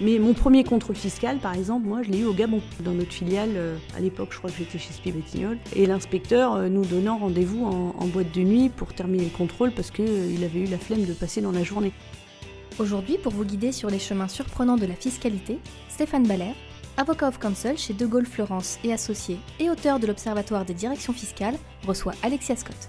[0.00, 3.12] Mais mon premier contrôle fiscal, par exemple, moi, je l'ai eu au Gabon, dans notre
[3.12, 3.50] filiale.
[3.54, 5.58] euh, à l'époque, je crois que j'étais chez Spi Batignolles.
[5.76, 9.90] Et l'inspecteur euh, nous donnant rendez-vous en, boîte de nuit pour terminer le contrôle parce
[9.90, 11.92] qu'il avait eu la flemme de passer dans la journée.
[12.78, 15.58] Aujourd'hui, pour vous guider sur les chemins surprenants de la fiscalité,
[15.90, 16.54] Stéphane Baller,
[16.96, 21.12] avocat of counsel chez De Gaulle Florence et associé et auteur de l'Observatoire des directions
[21.12, 22.88] fiscales, reçoit Alexia Scott.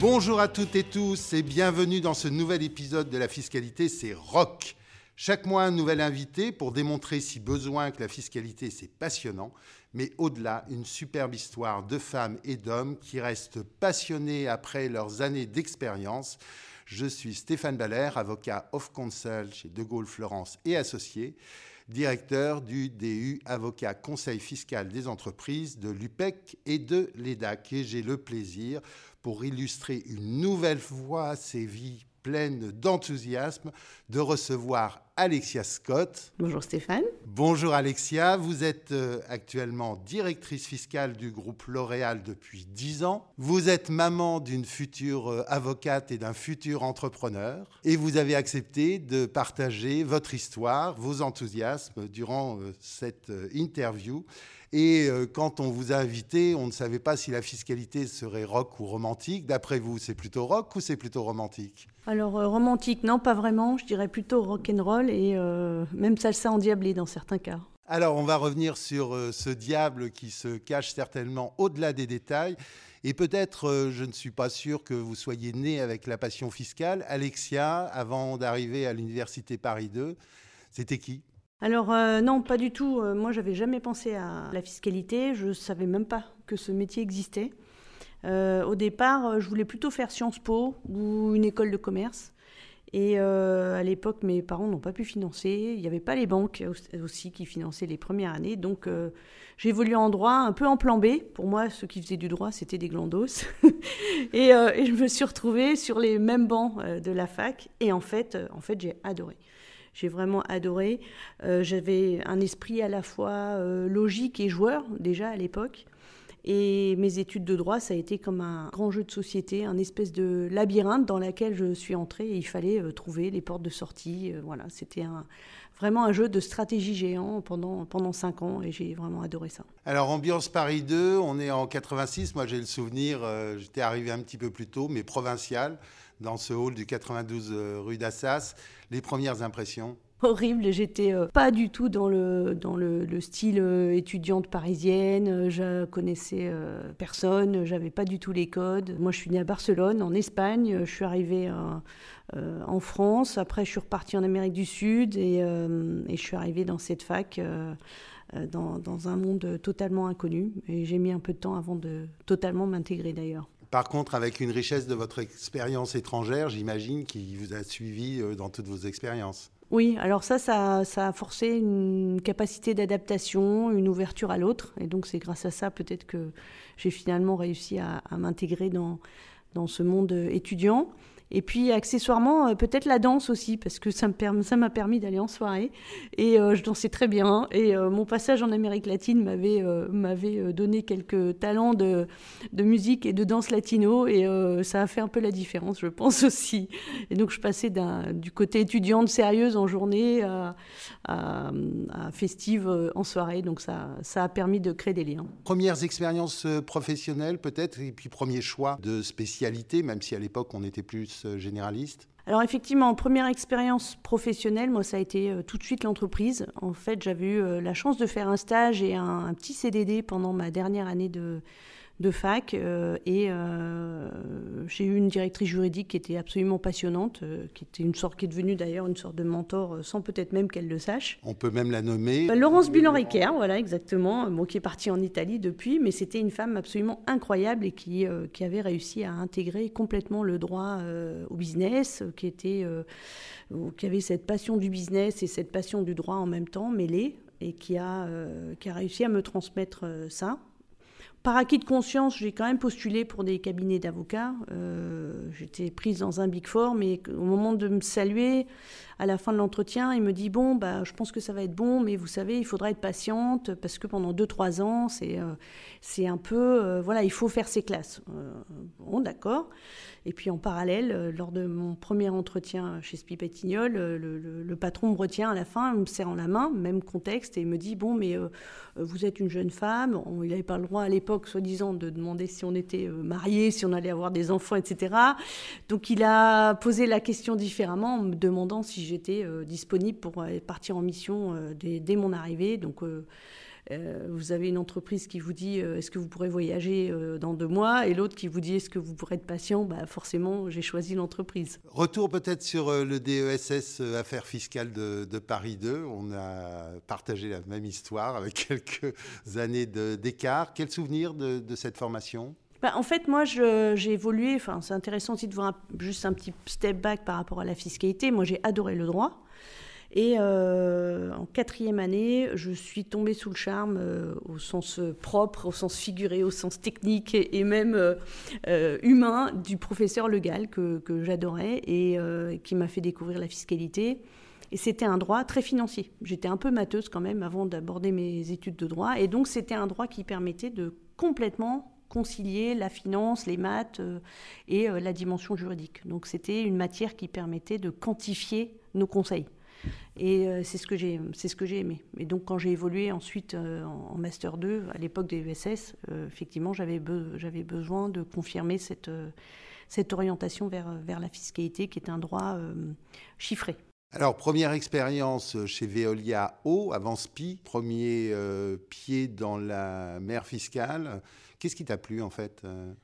[0.00, 4.14] Bonjour à toutes et tous et bienvenue dans ce nouvel épisode de la fiscalité, c'est
[4.14, 4.76] Rock.
[5.16, 9.52] Chaque mois, un nouvel invité pour démontrer si besoin que la fiscalité, c'est passionnant,
[9.94, 15.46] mais au-delà, une superbe histoire de femmes et d'hommes qui restent passionnés après leurs années
[15.46, 16.38] d'expérience.
[16.84, 21.34] Je suis Stéphane Baller, avocat of counsel chez De Gaulle Florence et associé,
[21.88, 27.72] directeur du DU Avocat Conseil fiscal des entreprises, de l'UPEC et de l'EDAC.
[27.72, 28.80] Et j'ai le plaisir,
[29.22, 33.70] pour illustrer une nouvelle fois ces vies pleines d'enthousiasme,
[34.10, 36.32] de recevoir Alexia Scott.
[36.38, 37.02] Bonjour Stéphane.
[37.26, 43.26] Bonjour Alexia, vous êtes euh, actuellement directrice fiscale du groupe L'Oréal depuis 10 ans.
[43.36, 47.68] Vous êtes maman d'une future euh, avocate et d'un futur entrepreneur.
[47.84, 54.24] Et vous avez accepté de partager votre histoire, vos enthousiasmes durant euh, cette interview.
[54.72, 58.44] Et euh, quand on vous a invité, on ne savait pas si la fiscalité serait
[58.44, 59.46] rock ou romantique.
[59.46, 61.88] D'après vous, c'est plutôt rock ou c'est plutôt romantique?
[62.08, 63.76] Alors, euh, romantique, non, pas vraiment.
[63.76, 67.60] Je dirais plutôt rock'n'roll et euh, même salsa endiablé dans certains cas.
[67.86, 72.56] Alors, on va revenir sur euh, ce diable qui se cache certainement au-delà des détails.
[73.04, 77.04] Et peut-être, je ne suis pas sûr que vous soyez né avec la passion fiscale.
[77.08, 80.16] Alexia, avant d'arriver à l'université Paris 2,
[80.70, 81.20] c'était qui?
[81.60, 83.00] Alors euh, non, pas du tout.
[83.00, 85.34] Euh, moi, j'avais jamais pensé à la fiscalité.
[85.34, 87.50] Je savais même pas que ce métier existait.
[88.24, 92.32] Euh, au départ, je voulais plutôt faire Sciences Po ou une école de commerce.
[92.94, 95.74] Et à l'époque, mes parents n'ont pas pu financer.
[95.76, 98.56] Il n'y avait pas les banques au- aussi qui finançaient les premières années.
[98.56, 98.88] Donc,
[99.58, 101.18] j'ai évolué en droit, un peu en plan B.
[101.34, 103.44] Pour moi, ceux qui faisaient du droit, c'était des glandos.
[104.32, 107.68] et, et je me suis retrouvée sur les mêmes bancs de la fac.
[107.80, 109.36] Et en fait, en fait j'ai adoré.
[109.94, 111.00] J'ai vraiment adoré.
[111.44, 115.86] Euh, J'avais un esprit à la fois euh, logique et joueur déjà à l'époque.
[116.44, 119.76] Et mes études de droit, ça a été comme un grand jeu de société, un
[119.76, 123.70] espèce de labyrinthe dans lequel je suis entrée il fallait euh, trouver les portes de
[123.70, 124.32] sortie.
[124.44, 125.04] Voilà, c'était
[125.78, 129.64] vraiment un jeu de stratégie géant pendant, pendant cinq ans et j'ai vraiment adoré ça.
[129.84, 132.34] Alors, ambiance Paris 2, on est en 86.
[132.34, 133.20] Moi, j'ai le souvenir,
[133.58, 135.78] j'étais arrivé un petit peu plus tôt, mais provincial,
[136.20, 138.54] dans ce hall du 92 euh, rue d'Assas.
[138.90, 140.72] Les premières impressions horrible.
[140.72, 145.48] J'étais euh, pas du tout dans le, dans le, le style euh, étudiante parisienne.
[145.48, 146.52] Je connaissais
[146.98, 147.64] personne.
[147.64, 148.96] J'avais pas du tout les codes.
[148.98, 150.80] Moi, je suis née à Barcelone, en Espagne.
[150.84, 151.48] Je suis arrivée
[152.32, 153.38] en France.
[153.38, 157.40] Après, je suis repartie en Amérique du Sud et, je suis arrivée dans cette fac.
[158.50, 160.52] dans, dans un monde totalement inconnu.
[160.66, 163.48] Et j'ai mis un peu de temps avant de totalement m'intégrer d'ailleurs.
[163.70, 168.34] Par contre, avec une richesse de votre expérience étrangère, j'imagine qu'il vous a suivi euh,
[168.34, 169.50] dans toutes vos expériences.
[169.70, 174.72] Oui, alors ça, ça, a forcé une capacité d'adaptation, une ouverture à l'autre.
[174.80, 176.30] Et donc c'est grâce à ça peut-être que
[176.78, 178.98] j'ai finalement réussi à, à m'intégrer dans,
[179.52, 180.88] dans ce monde étudiant.
[181.30, 184.08] Et puis accessoirement, euh, peut-être la danse aussi, parce que ça
[184.56, 185.70] m'a permis d'aller en soirée.
[186.16, 187.46] Et euh, je dansais très bien.
[187.50, 192.06] Et euh, mon passage en Amérique latine m'avait euh, donné quelques talents de,
[192.52, 194.06] de musique et de danse latino.
[194.06, 194.26] Et
[194.62, 196.68] ça a fait un peu la différence, je pense aussi.
[197.10, 197.70] Et donc je passais
[198.12, 200.56] du côté étudiante sérieuse en journée à,
[201.06, 201.50] à,
[202.12, 203.42] festive en soirée.
[203.42, 205.26] Donc ça, ça a permis de créer des liens.
[205.44, 210.62] Premières expériences professionnelles peut-être, et puis premier choix de spécialité, même si à l'époque on
[210.62, 212.08] était plus euh, généraliste.
[212.26, 216.46] Alors effectivement, première expérience professionnelle, moi ça a été euh, tout de suite l'entreprise.
[216.60, 219.54] En fait, j'avais eu euh, la chance de faire un stage et un, un petit
[219.54, 221.40] CDD pendant ma dernière année de,
[222.00, 224.08] de fac euh, et euh,
[224.68, 228.26] j'ai eu une directrice juridique qui était absolument passionnante, euh, qui était une sorte qui
[228.26, 231.18] est devenue d'ailleurs une sorte de mentor sans peut-être même qu'elle le sache.
[231.24, 232.28] On peut même la nommer.
[232.28, 236.30] Bah, Laurence Bulan-Riquer, voilà exactement, bon, qui est partie en Italie depuis, mais c'était une
[236.30, 240.78] femme absolument incroyable et qui, qui avait réussi à intégrer complètement le droit
[241.30, 242.64] au business, qui, était,
[243.76, 247.16] qui avait cette passion du business et cette passion du droit en même temps mêlée.
[247.40, 248.06] et qui a,
[248.60, 250.38] qui a réussi à me transmettre ça.
[251.28, 254.32] Par acquis de conscience, j'ai quand même postulé pour des cabinets d'avocats.
[254.50, 258.46] Euh, j'étais prise dans un Big Four, mais au moment de me saluer,
[258.98, 261.42] à la fin de l'entretien, il me dit Bon, bah, je pense que ça va
[261.42, 265.18] être bon, mais vous savez, il faudra être patiente parce que pendant 2-3 ans, c'est
[265.18, 265.34] euh,
[265.80, 266.64] c'est un peu.
[266.64, 268.02] Euh, voilà, il faut faire ses classes.
[268.78, 269.48] bon, d'accord.
[270.08, 274.88] Et puis en parallèle, euh, lors de mon premier entretien chez Spipetignol, euh, le, patron
[274.90, 277.92] me retient à la fin, me serrant la main, même contexte, et me dit Bon,
[277.92, 278.28] mais euh,
[278.76, 280.00] vous êtes une jeune femme.
[280.22, 283.66] il n'avait pas le droit à l'époque, soi-disant, de demander si on était mariés, si
[283.66, 284.94] on allait avoir des enfants, etc.
[285.68, 290.76] Donc il a posé la question différemment en me demandant si j'étais disponible pour partir
[290.76, 292.56] en mission dès, dès, mon arrivée.
[292.56, 292.82] Donc
[293.70, 297.18] euh, vous avez une entreprise qui vous dit euh, est-ce que vous pourrez voyager euh,
[297.18, 297.86] dans deux mois?
[297.86, 299.64] Et l'autre qui vous dit est-ce que vous pourrez être patient?
[299.64, 301.60] Bah, Forcément, j'ai choisi l'entreprise.
[301.66, 305.84] Retour peut-être sur le DESS Affaires fiscales de, Paris 2.
[305.84, 308.94] On a partagé la même histoire avec quelques
[309.36, 310.54] années d'écart.
[310.54, 312.34] Quel souvenir de, cette formation?
[312.62, 314.34] Bah, en fait, moi, j'ai évolué.
[314.34, 317.54] Enfin, c'est intéressant aussi de voir juste un petit step back par rapport à la
[317.54, 318.10] fiscalité.
[318.10, 319.22] Moi, j'ai adoré le droit.
[319.92, 325.46] Et euh, en quatrième année, je suis tombée sous le charme euh, au sens propre,
[325.46, 327.74] au sens figuré, au sens technique et, même
[328.46, 331.98] euh, humain du professeur Legal que, que j'adorais et
[332.44, 334.02] qui m'a fait découvrir la fiscalité.
[334.52, 335.90] Et c'était un droit très financier.
[336.02, 338.98] J'étais un peu mateuse quand même avant d'aborder mes études de droit.
[338.98, 343.80] Et donc c'était un droit qui permettait de complètement concilier la finance, les maths
[344.46, 345.86] et la dimension juridique.
[345.86, 349.26] Donc c'était une matière qui permettait de quantifier nos conseils.
[349.96, 351.82] Et euh, c'est ce que j'ai, c'est aimé.
[351.96, 355.20] Et donc quand j'ai évolué ensuite euh, en, master 2 à l'époque des
[355.90, 358.90] euh, effectivement j'avais, besoin de confirmer cette
[359.68, 362.38] cette orientation vers vers la fiscalité qui est un droit
[363.18, 363.56] chiffré.
[363.92, 368.14] Alors, première expérience chez Veolia Eau, avant SPI, premier
[368.70, 371.02] pied dans la mer fiscale.
[371.38, 372.42] Qu'est-ce qui t'a plu en fait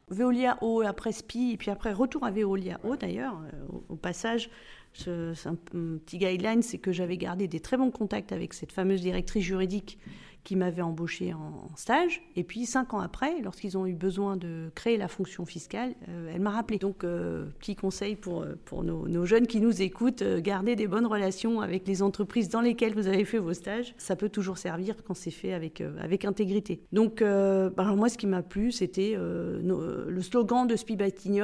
[0.09, 3.41] Veolia Eau, après SPI, et puis après retour à Veolia Eau d'ailleurs,
[3.89, 4.49] au, passage,
[4.93, 9.01] c'est un, petit guideline, c'est que j'avais gardé des très bons contacts avec cette fameuse
[9.01, 9.99] directrice juridique
[10.45, 12.23] qui m'avait embauché en, stage.
[12.37, 16.31] Et puis, cinq ans après, lorsqu'ils ont eu besoin de créer la fonction fiscale, euh,
[16.33, 16.79] elle m'a rappelé.
[16.79, 21.07] Donc, euh, petit conseil pour, euh, pour nos, jeunes qui nous écoutent, gardez des bonnes
[21.07, 23.95] relations avec les entreprises dans lesquelles vous avez fait vos stages.
[23.97, 26.83] Ça peut toujours servir quand c'est fait avec, avec intégrité.
[26.93, 30.99] Donc, bah, moi, ce qui m'a plu, c'était le slogan de Spi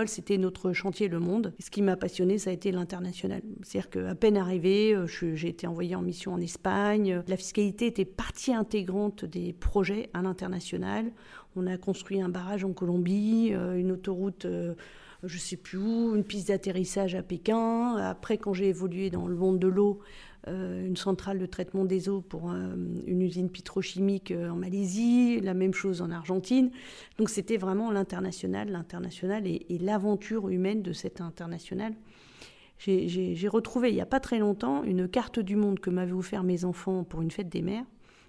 [0.06, 1.54] c'était notre chantier Le Monde.
[1.58, 3.40] ce qui m'a passionné, ça a été l'international.
[3.62, 7.22] C'est-à-dire qu'à peine arrivé, j'ai été envoyée en mission en Espagne.
[7.26, 8.89] La fiscalité était partie intégrée
[9.24, 11.10] des projets à l'international.
[11.56, 14.74] On a construit un barrage en Colombie, euh, une autoroute, euh,
[15.22, 17.96] je ne sais plus où, une piste d'atterrissage à Pékin.
[17.96, 20.00] Après, quand j'ai évolué dans le monde de l'eau,
[20.48, 25.74] euh, une centrale de traitement des eaux pour une usine pétrochimique en Malaisie, la même
[25.74, 26.70] chose en Argentine.
[27.18, 31.92] Donc c'était vraiment l'international, l'international et, et l'aventure humaine de cet international.
[32.78, 36.42] J'ai retrouvé il n'y a pas très longtemps une carte du monde que m'avaient offert
[36.42, 37.84] mes enfants pour une fête des mères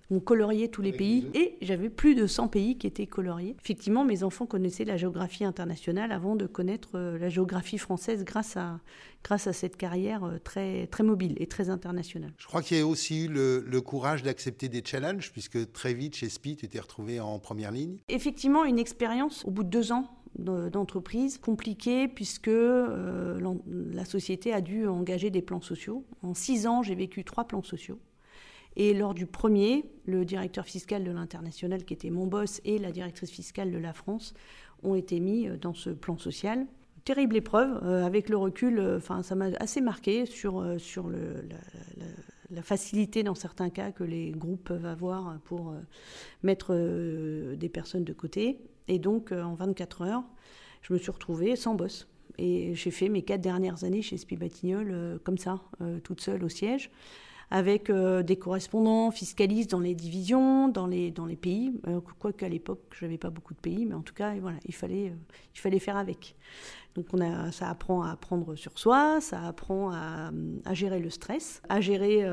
[0.10, 3.56] on coloriait tous les pays et j'avais plus de 100 pays qui étaient coloriés.
[3.64, 8.58] Effectivement, mes enfants connaissaient la géographie internationale avant de connaître euh, la géographie française grâce
[8.58, 8.80] à,
[9.24, 12.34] grâce à cette carrière euh, très, très mobile et très internationale.
[12.38, 16.16] Je crois qu'il y a aussi eu le, courage d'accepter des challenges puisque très vite
[16.16, 17.98] chez SPI, tu étais retrouvé en première ligne.
[18.10, 24.62] Effectivement, une expérience au bout de deux ans d'entreprise compliquée puisque euh, la société a
[24.62, 26.06] dû engager des plans sociaux.
[26.22, 28.00] En six ans, j'ai vécu trois plans sociaux.
[28.76, 32.92] Et lors du premier, le directeur fiscal de l'international, qui était mon boss, et la
[32.92, 34.34] directrice fiscale de la France
[34.84, 36.66] ont été mis euh, dans ce plan social.
[37.04, 41.48] Terrible épreuve, euh, avec le recul, euh, ça m'a assez marqué sur, sur le,
[42.50, 45.74] la, facilité dans certains cas que les groupes peuvent avoir pour
[46.44, 46.76] mettre
[47.56, 48.60] des personnes de côté.
[48.90, 50.24] Et donc en 24 heures,
[50.82, 52.10] je me suis retrouvée sans boss.
[52.38, 55.62] Et j'ai fait mes quatre dernières années chez Spibatignol comme ça,
[56.04, 56.92] toute seule au siège
[57.52, 61.74] avec euh, des correspondants fiscalistes dans les divisions, dans les, pays.
[61.88, 64.58] Euh, quoique à l'époque, je n'avais pas beaucoup de pays, mais en tout cas, voilà,
[64.66, 66.36] il fallait, euh, il fallait faire avec.
[66.96, 70.32] Donc on a, ça apprend à apprendre sur soi, ça apprend à,
[70.74, 72.24] gérer le stress, à gérer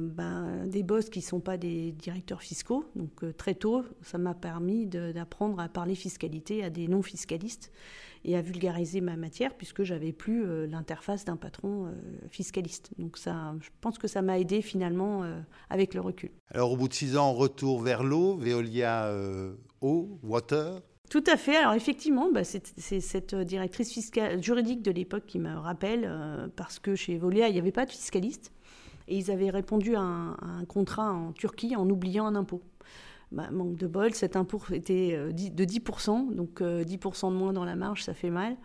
[0.00, 2.84] ben, des boss qui ne sont pas des directeurs fiscaux.
[2.94, 7.72] Donc très tôt, ça m'a permis d'apprendre à parler fiscalité à des non-fiscalistes
[8.24, 11.90] et à vulgariser ma matière puisque j'avais plus euh, l'interface d'un patron euh,
[12.30, 12.90] fiscaliste.
[12.98, 15.40] Donc ça, je pense que ça m'a aidé finalement euh,
[15.70, 16.30] avec le recul.
[16.50, 19.12] Alors au bout de six ans, retour vers l'eau, Veolia
[19.80, 20.80] eau, water.
[21.12, 21.56] Tout à fait.
[21.56, 26.10] Alors effectivement, bah, c'est cette directrice fiscale, juridique de l'époque qui me rappelle,
[26.56, 28.50] parce que chez Veolia, il n'y avait pas de fiscaliste.
[29.08, 32.62] Et ils avaient répondu à un, contrat en Turquie en oubliant un impôt.
[33.30, 37.52] Bah, manque de bol, cet impôt était euh, de 10%, donc 10% euh, de moins
[37.52, 38.56] dans la marge, ça fait mal.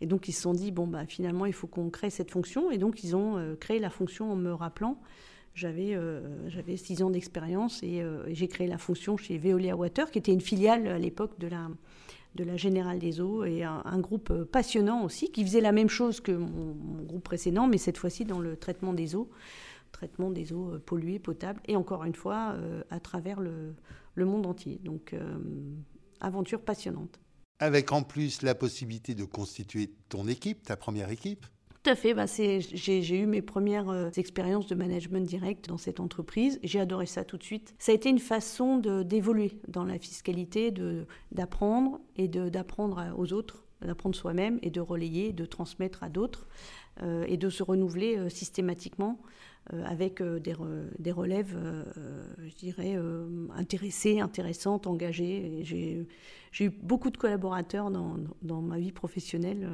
[0.00, 2.70] Et donc ils se sont dit, bon, bah, finalement, il faut qu'on crée cette fonction.
[2.70, 5.00] Et donc ils ont euh, créé la fonction en me rappelant.
[5.56, 5.98] J'avais
[6.48, 10.42] j'avais 6 ans d'expérience et, j'ai créé la fonction chez Veolia Water, qui était une
[10.42, 11.68] filiale à l'époque de la,
[12.34, 16.20] de la Générale des Eaux, et un, groupe passionnant aussi, qui faisait la même chose
[16.20, 19.30] que mon, groupe précédent, mais cette fois-ci dans le traitement des eaux
[19.96, 23.74] traitement des eaux euh, polluées, potables, et encore une fois, euh, à travers le,
[24.16, 24.78] monde entier.
[24.82, 25.38] Donc, euh,
[26.20, 27.20] aventure passionnante.
[27.58, 31.46] Avec en plus la possibilité de constituer ton équipe, ta première équipe
[31.86, 32.14] tout à fait.
[32.14, 36.58] Bah j'ai eu mes premières expériences de management direct dans cette entreprise.
[36.64, 37.76] J'ai adoré ça tout de suite.
[37.78, 40.74] Ça a été une façon d'évoluer dans la fiscalité,
[41.30, 46.48] d'apprendre et d'apprendre aux autres, d'apprendre soi-même et de relayer, de transmettre à d'autres
[47.04, 49.20] et de se renouveler systématiquement.
[49.72, 51.82] Euh, avec euh, des, relèves, euh,
[52.46, 52.96] je dirais,
[53.56, 55.60] intéressées, intéressantes, engagées.
[55.62, 56.06] J'ai
[56.64, 59.68] eu beaucoup de collaborateurs dans, ma vie professionnelle.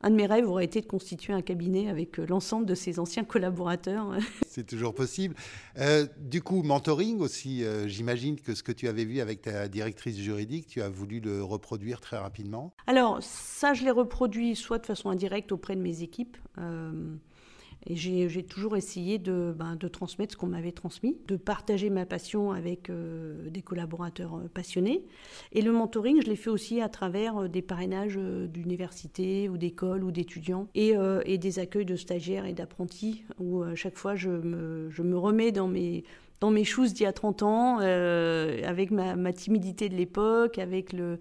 [0.00, 3.24] Un de mes rêves aurait été de constituer un cabinet avec l'ensemble de ces anciens
[3.24, 4.16] collaborateurs.
[4.46, 5.34] C'est toujours possible.
[6.18, 10.66] du coup, mentoring aussi, j'imagine que ce que tu avais vu avec ta directrice juridique,
[10.66, 12.74] tu as voulu le reproduire très rapidement.
[12.86, 16.36] Alors, ça, je l'ai reproduit soit de façon indirecte auprès de mes équipes.
[17.86, 22.06] Et j'ai toujours essayé de, ben, de, transmettre ce qu'on m'avait transmis, de partager ma
[22.06, 25.04] passion avec euh, des collaborateurs euh, passionnés.
[25.52, 30.04] Et le mentoring, je l'ai fait aussi à travers euh, des parrainages d'universités ou d'écoles
[30.04, 30.94] ou d'étudiants et,
[31.38, 36.04] des accueils de stagiaires et d'apprentis où à chaque fois je me remets dans mes
[36.40, 40.92] dans mes choses d'il y a 30 ans, euh, avec ma, timidité de l'époque, avec
[40.92, 41.18] le,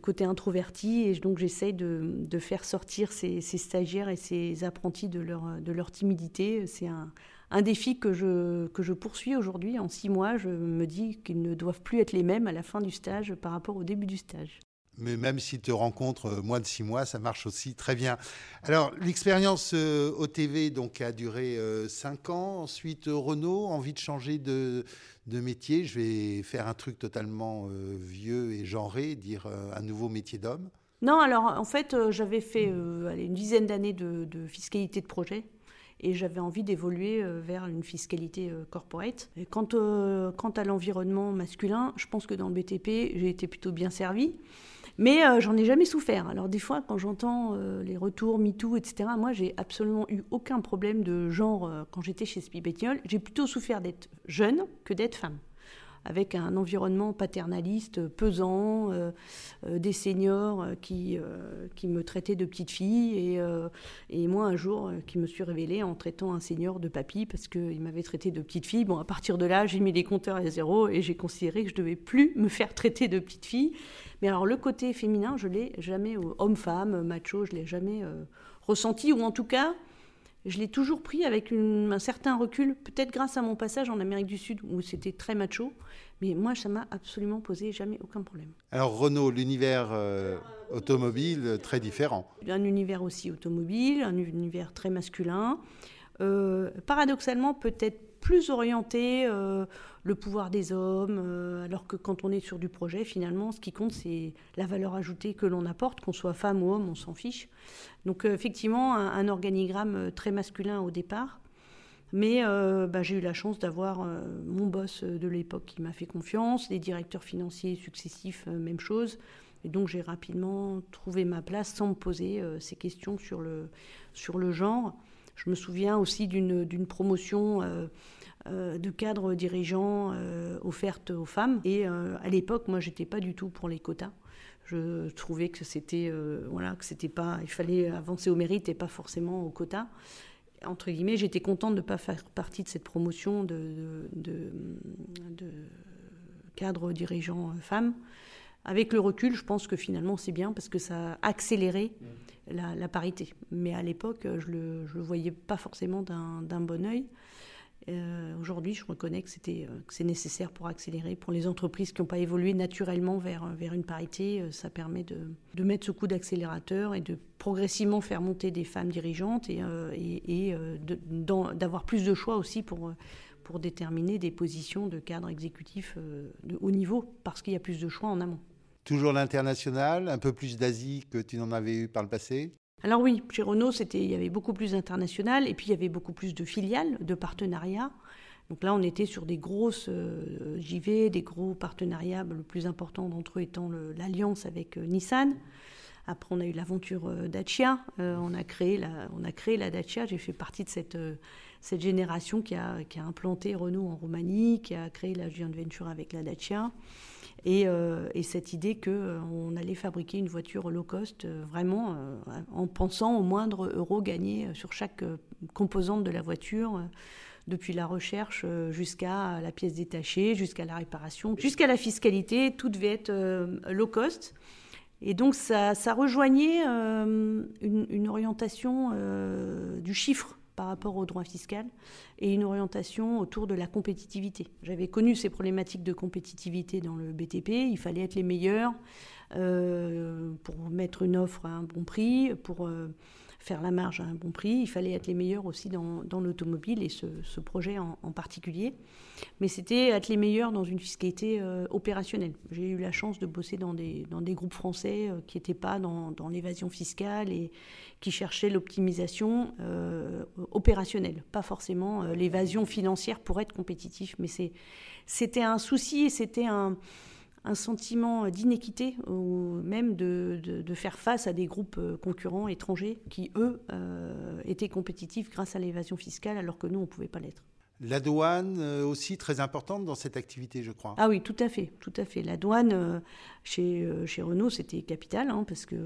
[0.00, 1.02] côté introverti.
[1.02, 6.66] Et donc j'essaye de, faire sortir ces, stagiaires et ces apprentis de leur, timidité.
[6.66, 7.10] C'est un,
[7.50, 9.78] un, défi que je, que je poursuis aujourd'hui.
[9.78, 12.62] En six mois, je me dis qu'ils ne doivent plus être les mêmes à la
[12.62, 14.60] fin du stage par rapport au début du stage
[14.98, 18.18] mais même s'ils te rencontrent euh, moins de six mois, ça marche aussi très bien.
[18.62, 22.62] Alors, l'expérience euh, au TV donc, a duré euh, cinq ans.
[22.62, 24.84] Ensuite, Renault, envie de changer de,
[25.26, 25.84] métier.
[25.84, 30.70] Je vais faire un truc totalement vieux et genré, dire un nouveau métier d'homme.
[31.02, 35.44] Non, alors en fait, j'avais fait une dizaine d'années de, fiscalité de projet
[36.00, 39.28] et j'avais envie d'évoluer vers une fiscalité corporate.
[39.50, 43.90] Quant, quant à l'environnement masculin, je pense que dans le BTP, j'ai été plutôt bien
[43.90, 44.32] servi.
[44.98, 46.28] Mais euh, j'en ai jamais souffert.
[46.28, 50.60] Alors des fois, quand j'entends euh, les retours MeToo, etc., moi, j'ai absolument eu aucun
[50.60, 53.00] problème de genre euh, quand j'étais chez Spibetiol.
[53.06, 55.38] J'ai plutôt souffert d'être jeune que d'être femme
[56.04, 58.92] avec un environnement paternaliste pesant,
[59.66, 61.18] des seniors qui,
[61.74, 63.42] qui me traitaient de petite fille, et,
[64.08, 67.46] et moi un jour qui me suis révélée en traitant un senior de papy parce
[67.46, 68.86] qu'il m'avait traité de petite fille.
[68.86, 71.70] Bon, à partir de là, j'ai mis les compteurs à zéro et j'ai considéré que
[71.70, 73.72] je devais plus me faire traiter de petite fille.
[74.22, 78.24] Mais alors le côté féminin, je l'ai jamais, homme-femme, macho, je l'ai jamais euh,
[78.66, 79.74] ressenti, ou en tout cas,
[80.44, 84.26] je l'ai toujours pris avec un certain recul, peut-être grâce à mon passage en Amérique
[84.26, 85.72] du Sud, où c'était très macho.
[86.20, 88.50] Mais moi, ça m'a absolument posé jamais aucun problème.
[88.72, 90.36] Alors Renault, l'univers euh,
[90.72, 92.28] automobile, euh, très différent.
[92.48, 95.58] Un univers aussi automobile, un univers très masculin.
[96.86, 99.66] paradoxalement, peut-être plus orienté euh,
[100.02, 103.60] le pouvoir des hommes, euh, alors que quand on est sur du projet, finalement, ce
[103.60, 106.94] qui compte, c'est la valeur ajoutée que l'on apporte, qu'on soit femme ou homme, on
[106.94, 107.48] s'en fiche.
[108.06, 111.40] Donc euh, effectivement, un, organigramme très masculin au départ.
[112.14, 113.98] Mais bah, j'ai eu la chance d'avoir
[114.46, 119.18] mon boss de l'époque qui m'a fait confiance, les directeurs financiers successifs, même chose.
[119.62, 123.68] Et donc j'ai rapidement trouvé ma place sans me poser ces questions sur le,
[124.14, 124.96] sur le genre.
[125.38, 127.86] Je me souviens aussi d'une promotion euh,
[128.46, 131.60] euh, de cadre dirigeant euh, offerte aux femmes.
[131.64, 134.10] Et à l'époque, moi, j'étais pas du tout pour les quotas.
[134.64, 136.12] Je trouvais que c'était
[136.50, 139.86] voilà que c'était pas, il fallait avancer au mérite et pas forcément au quota
[140.66, 144.50] entre guillemets, j'étais contente de ne pas faire partie de cette promotion de, de,
[145.30, 145.46] de,
[147.60, 147.94] femmes.
[148.64, 151.92] Avec le recul, je pense que finalement c'est bien parce que ça a accéléré
[152.50, 153.32] la, parité.
[153.50, 157.06] Mais à l'époque, je ne le, voyais pas forcément d'un bon oeil.
[157.88, 161.16] Euh, aujourd'hui, je reconnais euh, que c'est nécessaire pour accélérer.
[161.16, 165.62] Pour les entreprises qui n'ont pas évolué naturellement vers, une parité, euh, ça permet de,
[165.62, 170.54] mettre ce coup d'accélérateur et de progressivement faire monter des femmes dirigeantes et,
[171.54, 172.92] d'avoir plus de choix aussi pour,
[173.42, 175.96] pour déterminer des positions de cadre exécutif
[176.44, 178.40] de haut niveau, parce qu'il y a plus de choix en amont.
[178.88, 182.54] Toujours l'international, un peu plus d'Asie que tu n'en avais eu par le passé?
[182.82, 185.74] Alors oui, chez Renault, c'était, il y avait beaucoup plus d'international et puis il y
[185.74, 187.90] avait beaucoup plus de filiales, de partenariats.
[188.48, 193.10] Donc là, on était sur des grosses euh, JV, des gros partenariats, le plus important
[193.10, 193.68] d'entre eux étant
[193.98, 195.34] l'alliance avec euh, Nissan.
[196.06, 197.80] Après, on a eu l'aventure euh, Dacia.
[197.98, 200.06] on, a créé la, on a créé la Dacia.
[200.06, 200.96] J'ai fait partie de cette,
[201.60, 205.50] cette génération qui a, qui a implanté Renault en Roumanie, qui a créé la joint
[205.54, 206.72] venture avec la Dacia.
[207.44, 207.66] Et,
[208.14, 211.96] et cette idée qu'on allait fabriquer une voiture low cost, vraiment
[212.52, 215.04] en pensant au moindre euro gagné sur chaque
[215.54, 216.82] composante de la voiture
[217.48, 222.68] depuis la recherche euh, jusqu'à la pièce détachée, jusqu'à la réparation, jusqu'à la fiscalité, tout
[222.68, 224.34] devait être euh, low cost.
[225.00, 228.90] Et donc ça, rejoignait euh, une, orientation
[229.80, 231.66] du chiffre par rapport au droit fiscal
[232.18, 234.48] et une orientation autour de la compétitivité.
[234.64, 238.72] J'avais connu ces problématiques de compétitivité dans le BTP, il fallait être les meilleurs
[239.30, 242.68] pour mettre une offre à un bon prix, pour
[243.38, 244.50] faire la marge à un bon prix.
[244.50, 248.74] Il fallait être les meilleurs aussi dans, l'automobile et ce, projet en, particulier.
[249.40, 252.32] Mais c'était être les meilleurs dans une fiscalité euh, opérationnelle.
[252.50, 255.54] J'ai eu la chance de bosser dans des, dans des groupes français euh, qui n'étaient
[255.54, 257.50] pas dans, l'évasion fiscale et
[258.00, 264.14] qui cherchaient l'optimisation euh, opérationnelle, pas forcément l'évasion financière pour être compétitif.
[264.18, 264.28] Mais
[265.06, 266.76] c'était un souci et c'était un
[267.44, 272.98] un sentiment d'inéquité ou même de, de, faire face à des groupes euh, concurrents étrangers
[273.10, 277.08] qui, eux, euh, étaient compétitifs grâce à l'évasion fiscale alors que nous, on ne pouvait
[277.08, 277.44] pas l'être.
[277.80, 280.94] La douane euh, aussi très importante dans cette activité, je crois.
[280.98, 282.22] Ah oui, tout à fait, tout à fait.
[282.22, 283.02] La douane
[283.44, 285.76] chez, chez Renault, c'était capital hein, parce que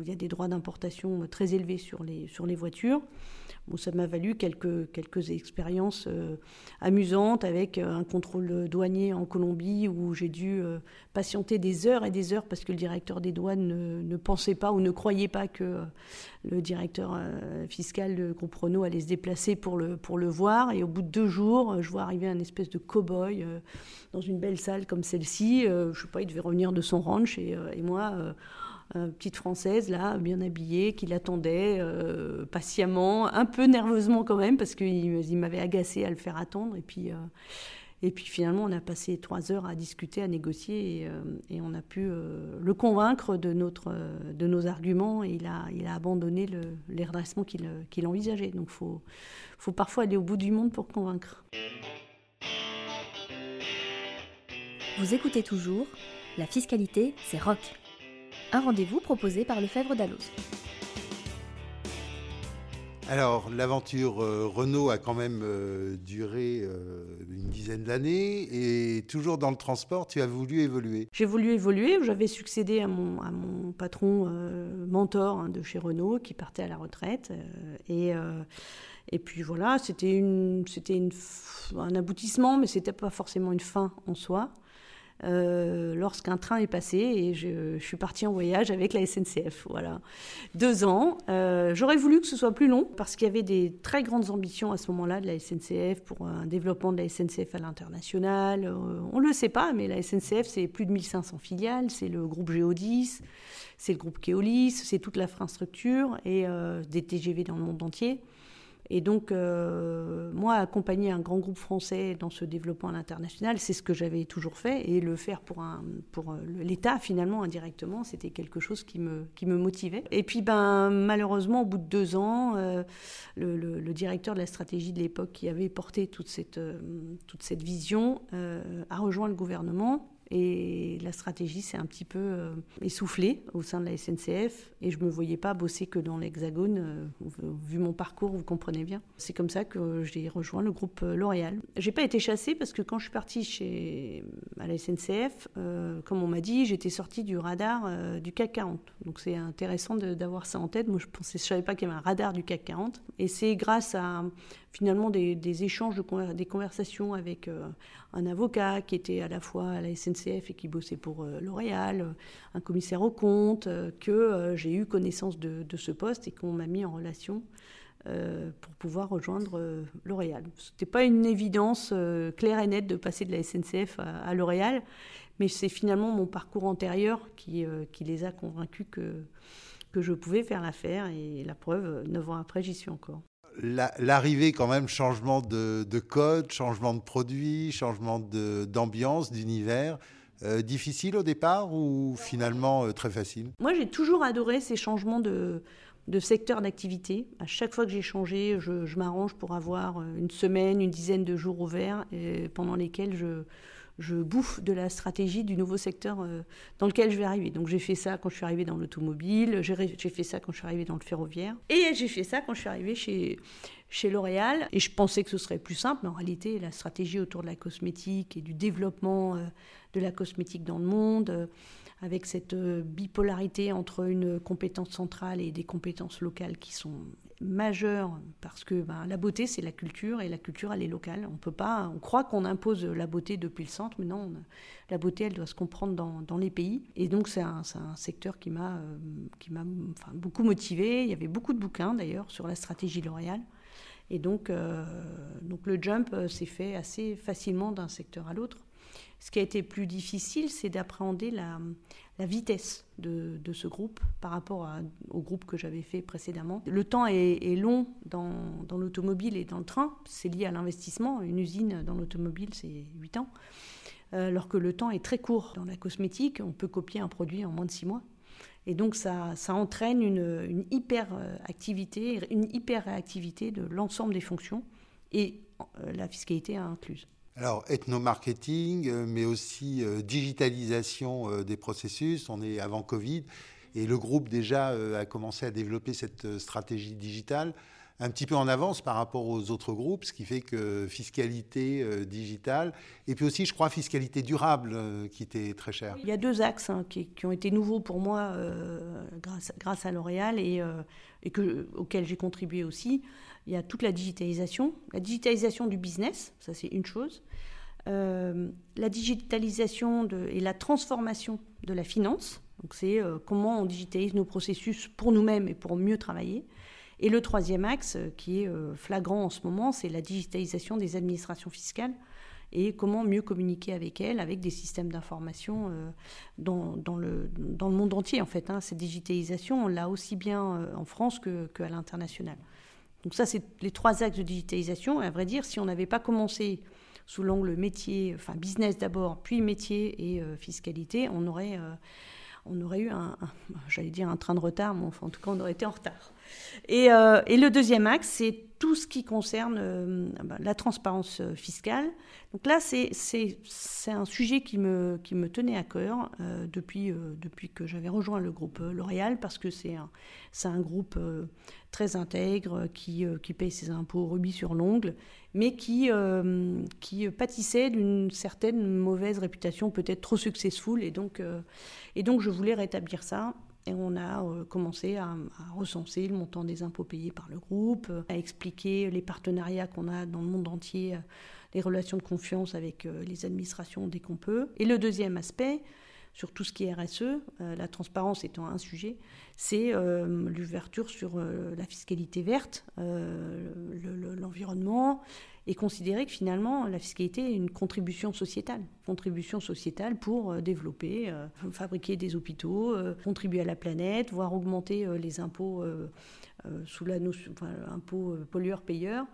[0.00, 3.02] il y a des droits d'importation très élevés sur les, sur les voitures
[3.76, 6.36] ça m'a valu quelques, quelques expériences euh,
[6.80, 10.78] amusantes avec euh, un contrôle douanier en Colombie où j'ai dû euh,
[11.14, 13.66] patienter des heures et des heures parce que le directeur des douanes
[14.06, 15.82] ne, pensait pas ou ne croyait pas que
[16.44, 17.18] le directeur
[17.68, 20.72] fiscal de groupe Renault allait se déplacer pour le, pour le voir.
[20.72, 23.46] Et au bout de deux jours, je vois arriver un espèce de cow-boy
[24.12, 25.64] dans une belle salle comme celle-ci.
[25.64, 28.34] je ne sais pas, il devait revenir de son ranch et, et moi
[28.96, 34.56] euh, petite française là, bien habillée, qui l'attendait euh, patiemment, un peu nerveusement quand même,
[34.56, 36.76] parce qu'il m'avait agacé à le faire attendre.
[36.76, 37.16] Et puis, euh,
[38.02, 41.08] et puis finalement, on a passé trois heures à discuter, à négocier,
[41.48, 43.94] et, on a pu le convaincre de, notre,
[44.30, 48.50] de nos arguments, et il a, il a abandonné le, les redressements qu'il envisageait.
[48.50, 49.00] Donc il faut,
[49.56, 51.46] faut parfois aller au bout du monde pour convaincre.
[54.98, 55.86] Vous écoutez toujours
[56.36, 57.74] La fiscalité, c'est rock
[58.54, 60.30] un rendez-vous proposé par Lefebvre Dalloz.
[63.10, 68.48] Alors, l'aventure euh, Renault a quand même euh, duré euh, une dizaine d'années
[68.96, 71.08] et toujours dans le transport, tu as voulu évoluer.
[71.12, 71.98] J'ai voulu évoluer.
[72.02, 74.30] J'avais succédé à mon, à mon patron
[74.88, 77.32] mentor hein, de chez Renault qui partait à la retraite.
[77.88, 78.12] et,
[79.10, 81.10] et puis voilà, c'était une, une,
[81.76, 84.50] un aboutissement, mais c'était pas forcément une fin en soi.
[85.22, 89.66] Euh, lorsqu'un train est passé et je, suis partie en voyage avec la SNCF.
[89.70, 90.00] Voilà,
[90.54, 91.18] deux ans.
[91.28, 94.30] Euh, j'aurais voulu que ce soit plus long parce qu'il y avait des très grandes
[94.30, 98.64] ambitions à ce moment-là de la SNCF pour un développement de la SNCF à l'international.
[98.64, 102.08] Euh, on ne le sait pas, mais la SNCF, c'est plus de 1500 filiales, c'est
[102.08, 103.20] le groupe Géodis,
[103.78, 106.46] c'est le groupe Keolis, c'est toute l'infrastructure et
[106.88, 108.20] des TGV dans le monde entier.
[108.90, 113.72] Et donc, euh, moi, accompagner un grand groupe français dans ce développement à l'international, c'est
[113.72, 114.88] ce que j'avais toujours fait.
[114.90, 120.04] Et le faire pour, euh, l'État, finalement, indirectement, c'était quelque chose qui me, motivait.
[120.10, 122.82] Et puis, ben, malheureusement, au bout de deux ans, euh,
[123.36, 129.28] le, directeur de la stratégie de l'époque, qui avait porté toute cette vision, a rejoint
[129.28, 130.13] le gouvernement.
[130.30, 134.70] Et la stratégie s'est un petit peu euh, essoufflée au sein de la SNCF.
[134.80, 136.78] Et je ne me voyais pas bosser que dans l'Hexagone.
[136.78, 137.06] Euh,
[137.66, 139.02] vu mon parcours, vous comprenez bien.
[139.16, 141.60] C'est comme ça que j'ai rejoint le groupe euh, L'Oréal.
[141.76, 144.24] J'ai pas été chassée parce que quand je suis partie chez,
[144.58, 145.48] à la SNCF,
[146.04, 148.80] comme on m'a dit, j'étais sortie du radar du CAC 40.
[149.04, 150.88] Donc c'est intéressant d'avoir ça en tête.
[150.88, 153.02] Moi, je pensais, je savais pas qu'il y avait un radar du CAC 40.
[153.18, 154.24] Et c'est grâce à
[154.74, 155.94] finalement des, échanges,
[156.34, 157.68] des conversations avec euh,
[158.12, 161.38] un avocat qui était à la fois à la SNCF et qui bossait pour euh,
[161.40, 162.14] L'Oréal,
[162.54, 166.66] un commissaire au compte, euh, que j'ai eu connaissance de, ce poste et qu'on m'a
[166.66, 167.42] mis en relation
[168.60, 170.44] pour pouvoir rejoindre L'Oréal.
[170.56, 171.94] Ce n'était pas une évidence
[172.36, 174.82] claire et nette de passer de la SNCF à, L'Oréal,
[175.40, 179.24] mais c'est finalement mon parcours antérieur qui, qui les a convaincus que,
[179.92, 183.22] que je pouvais faire l'affaire et la preuve, neuf ans après, j'y suis encore
[183.62, 189.98] l'arrivée quand même, changement de, code, changement de produit, changement d'ambiance, d'univers.
[190.64, 193.50] difficile au départ ou finalement très facile?
[193.60, 195.62] Moi, j'ai toujours adoré ces changements de,
[196.08, 197.26] de secteur d'activité.
[197.38, 201.36] À chaque fois que j'ai changé, je, m'arrange pour avoir une semaine, une dizaine de
[201.36, 202.04] jours ouverts
[202.54, 203.44] pendant lesquels je,
[203.98, 206.42] je bouffe de la stratégie du nouveau secteur euh,
[206.78, 207.50] dans lequel je vais arriver.
[207.50, 210.58] Donc j'ai fait ça quand je suis arrivée dans l'automobile, j'ai fait ça quand je
[210.58, 213.38] suis arrivée dans le ferroviaire, et j'ai fait ça quand je suis arrivée chez,
[214.10, 214.68] L'Oréal.
[214.72, 217.46] Et je pensais que ce serait plus simple, mais en réalité, la stratégie autour de
[217.46, 219.44] la cosmétique et du développement euh,
[219.92, 221.46] de la cosmétique dans le monde, euh,
[222.02, 227.06] avec cette bipolarité entre une compétence centrale et des compétences locales qui sont
[227.40, 231.28] majeur parce que ben, la beauté c'est la culture et la culture elle est locale.
[231.32, 234.32] On peut pas, on croit qu'on impose la beauté depuis le centre, mais non,
[234.90, 236.82] la beauté elle doit se comprendre dans, les pays.
[236.96, 237.62] Et donc c'est un,
[237.96, 238.96] secteur qui m'a euh,
[239.38, 239.64] qui m'a
[240.14, 241.04] beaucoup motivé.
[241.04, 243.40] Il y avait beaucoup de bouquins d'ailleurs sur la stratégie L'Oréal.
[244.10, 244.84] Et donc, euh,
[245.42, 248.58] donc le jump euh, s'est fait assez facilement d'un secteur à l'autre.
[249.18, 251.58] Ce qui a été plus difficile, c'est d'appréhender la,
[252.18, 254.68] la vitesse de, ce groupe par rapport
[255.10, 256.62] au groupe que j'avais fait précédemment.
[256.66, 258.30] Le temps est, long dans,
[258.70, 261.22] l'automobile et dans le train, c'est lié à l'investissement.
[261.22, 263.28] Une usine dans l'automobile, c'est 8 ans,
[264.12, 265.52] euh, alors que le temps est très court.
[265.56, 268.02] Dans la cosmétique, on peut copier un produit en moins de 6 mois.
[268.66, 274.62] Et donc ça, entraîne une, une hyper-activité, une hyper-réactivité de l'ensemble des fonctions,
[275.12, 277.06] et euh, la fiscalité incluse.
[277.36, 282.28] Alors, ethno-marketing, euh, mais aussi euh, digitalisation euh, des processus.
[282.28, 283.24] On est avant Covid
[283.74, 287.54] et le groupe déjà a commencé à développer cette stratégie digitale
[288.00, 292.04] un petit peu en avance par rapport aux autres groupes, ce qui fait que fiscalité
[292.06, 292.72] digitale,
[293.06, 294.76] et puis aussi, je crois, fiscalité durable,
[295.10, 295.94] qui était très chère.
[296.02, 298.32] Il y a deux axes hein, qui, ont été nouveaux pour moi
[299.22, 300.60] grâce, grâce, à L'Oréal et,
[301.22, 303.02] et que, auxquels j'ai contribué aussi.
[303.46, 307.22] Il y a toute la digitalisation, la digitalisation du business, ça c'est une chose.
[307.86, 314.14] Euh, la digitalisation et la transformation de la finance, donc c'est euh, comment on digitalise
[314.14, 316.46] nos processus pour nous-mêmes et pour mieux travailler.
[317.00, 320.96] Et le troisième axe, euh, qui est flagrant en ce moment, c'est la digitalisation des
[320.96, 321.94] administrations fiscales
[322.52, 325.72] et comment mieux communiquer avec elles, avec des systèmes d'information
[326.38, 327.28] dans, dans, le,
[327.60, 328.20] monde entier.
[328.20, 328.60] En fait, hein.
[328.60, 331.20] cette digitalisation, on l'a aussi bien en France
[331.52, 332.36] qu'à l'international.
[333.04, 335.00] Donc ça, c'est les trois axes de digitalisation.
[335.00, 336.62] À vrai dire, si on n'avait pas commencé
[337.06, 341.74] sous l'angle métier, enfin business d'abord, puis métier et euh, fiscalité, on aurait, euh,
[342.46, 343.16] on aurait eu un,
[343.68, 345.70] j'allais dire un train de retard, mais enfin, en tout cas, on aurait été en
[345.70, 346.12] retard.
[346.68, 351.86] Et, euh, et le deuxième axe, c'est tout ce qui concerne bah, la transparence fiscale.
[352.32, 352.92] Donc là, c'est
[353.88, 354.98] un sujet qui me,
[355.32, 356.10] tenait à cœur
[356.50, 356.94] depuis,
[357.54, 359.76] que j'avais rejoint le groupe L'Oréal, parce que c'est
[360.44, 360.98] un, groupe
[361.74, 364.94] très intègre, qui, euh, paye ses impôts rubis sur l'ongle,
[365.34, 370.80] mais qui, euh, qui pâtissait d'une certaine mauvaise réputation, peut-être trop successful.
[370.80, 371.40] Euh,
[371.96, 373.34] et donc, je voulais rétablir ça.
[373.66, 375.16] Et on a commencé à,
[375.56, 380.04] recenser le montant des impôts payés par le groupe, à expliquer les partenariats qu'on a
[380.04, 380.98] dans le monde entier,
[381.54, 384.48] les relations de confiance avec les administrations dès qu'on peut.
[384.58, 385.62] Et le deuxième aspect,
[386.14, 387.20] sur tout ce qui est RSE, euh,
[387.56, 388.96] la transparence étant un sujet,
[389.36, 395.02] c'est euh, l'ouverture sur euh, la fiscalité verte, l'environnement,
[395.46, 401.12] et considérer que finalement la fiscalité est une contribution sociétale, contribution sociétale pour développer,
[401.52, 405.62] fabriquer des hôpitaux, contribuer à la planète, voire augmenter les impôts
[406.64, 409.06] sous la notion, enfin, impôts pollueurs-payeurs.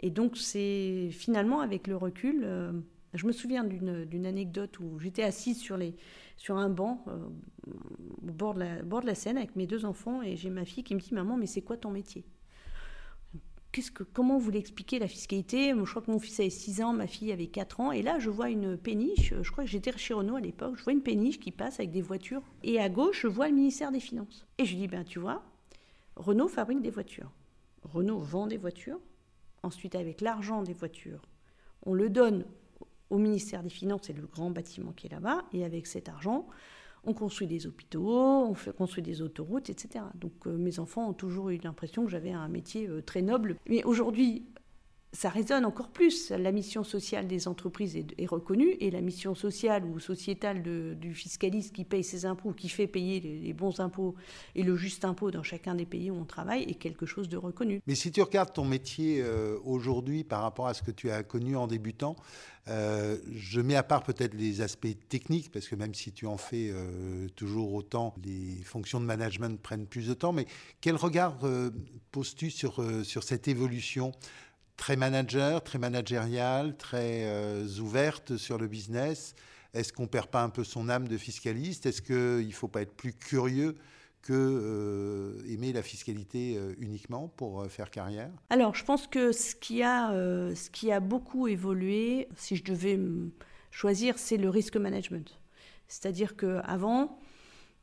[0.00, 2.46] Et donc c'est finalement avec le recul,
[3.12, 5.94] je me souviens d'une anecdote où j'étais assise sur les
[6.36, 7.28] sur un banc euh,
[8.26, 10.64] au bord de, la, bord de la Seine avec mes deux enfants et j'ai ma
[10.64, 12.24] fille qui me dit Maman, mais c'est quoi ton métier?
[14.12, 15.70] Comment vous l'expliquez la fiscalité?
[15.70, 17.92] Je crois que mon fils avait 6 ans, ma fille avait 4 ans.
[17.92, 19.34] Et là, je vois une péniche.
[19.40, 20.76] Je crois que j'étais chez Renault à l'époque.
[20.76, 22.42] Je vois une péniche qui passe avec des voitures.
[22.62, 24.46] Et à gauche, je vois le ministère des Finances.
[24.58, 25.42] Et je dis Ben, tu vois,
[26.16, 27.30] Renault fabrique des voitures.
[27.82, 29.00] Renault vend des voitures.
[29.62, 31.22] Ensuite, avec l'argent des voitures,
[31.86, 32.44] on le donne
[33.10, 36.46] au ministère des Finances, c'est le grand bâtiment qui est là-bas, et avec cet argent,
[37.06, 40.04] on construit des hôpitaux, on construit des autoroutes, etc.
[40.14, 43.56] Donc euh, mes enfants ont toujours eu l'impression que j'avais un métier euh, très noble.
[43.68, 44.44] Mais aujourd'hui,
[45.14, 46.30] ça résonne encore plus.
[46.30, 51.74] La mission sociale des entreprises est, reconnue et la mission sociale ou sociétale du fiscaliste
[51.74, 54.16] qui paye ses impôts, qui fait payer les, bons impôts
[54.56, 57.36] et le juste impôt dans chacun des pays où on travaille est quelque chose de
[57.36, 57.80] reconnu.
[57.86, 61.22] Mais si tu regardes ton métier euh, aujourd'hui par rapport à ce que tu as
[61.22, 62.16] connu en débutant,
[62.66, 66.38] euh, je mets à part peut-être les aspects techniques, parce que même si tu en
[66.38, 70.46] fais euh, toujours autant, les fonctions de management prennent plus de temps, mais
[70.80, 71.38] quel regard
[72.10, 74.12] poses-tu sur, sur cette évolution
[74.76, 79.34] très manager, très managériale, très euh, ouverte sur le business.
[79.72, 81.86] Est-ce qu'on perd pas un peu son âme de fiscaliste?
[81.86, 83.76] Est-ce qu'il ne faut pas être plus curieux
[84.22, 88.30] que euh, aimer la fiscalité euh, uniquement pour faire carrière?
[88.50, 90.10] Alors, je pense que ce qui a,
[90.54, 92.98] ce qui a beaucoup évolué, si je devais
[93.70, 95.38] choisir, c'est le risk management.
[95.88, 97.18] C'est-à-dire qu'avant,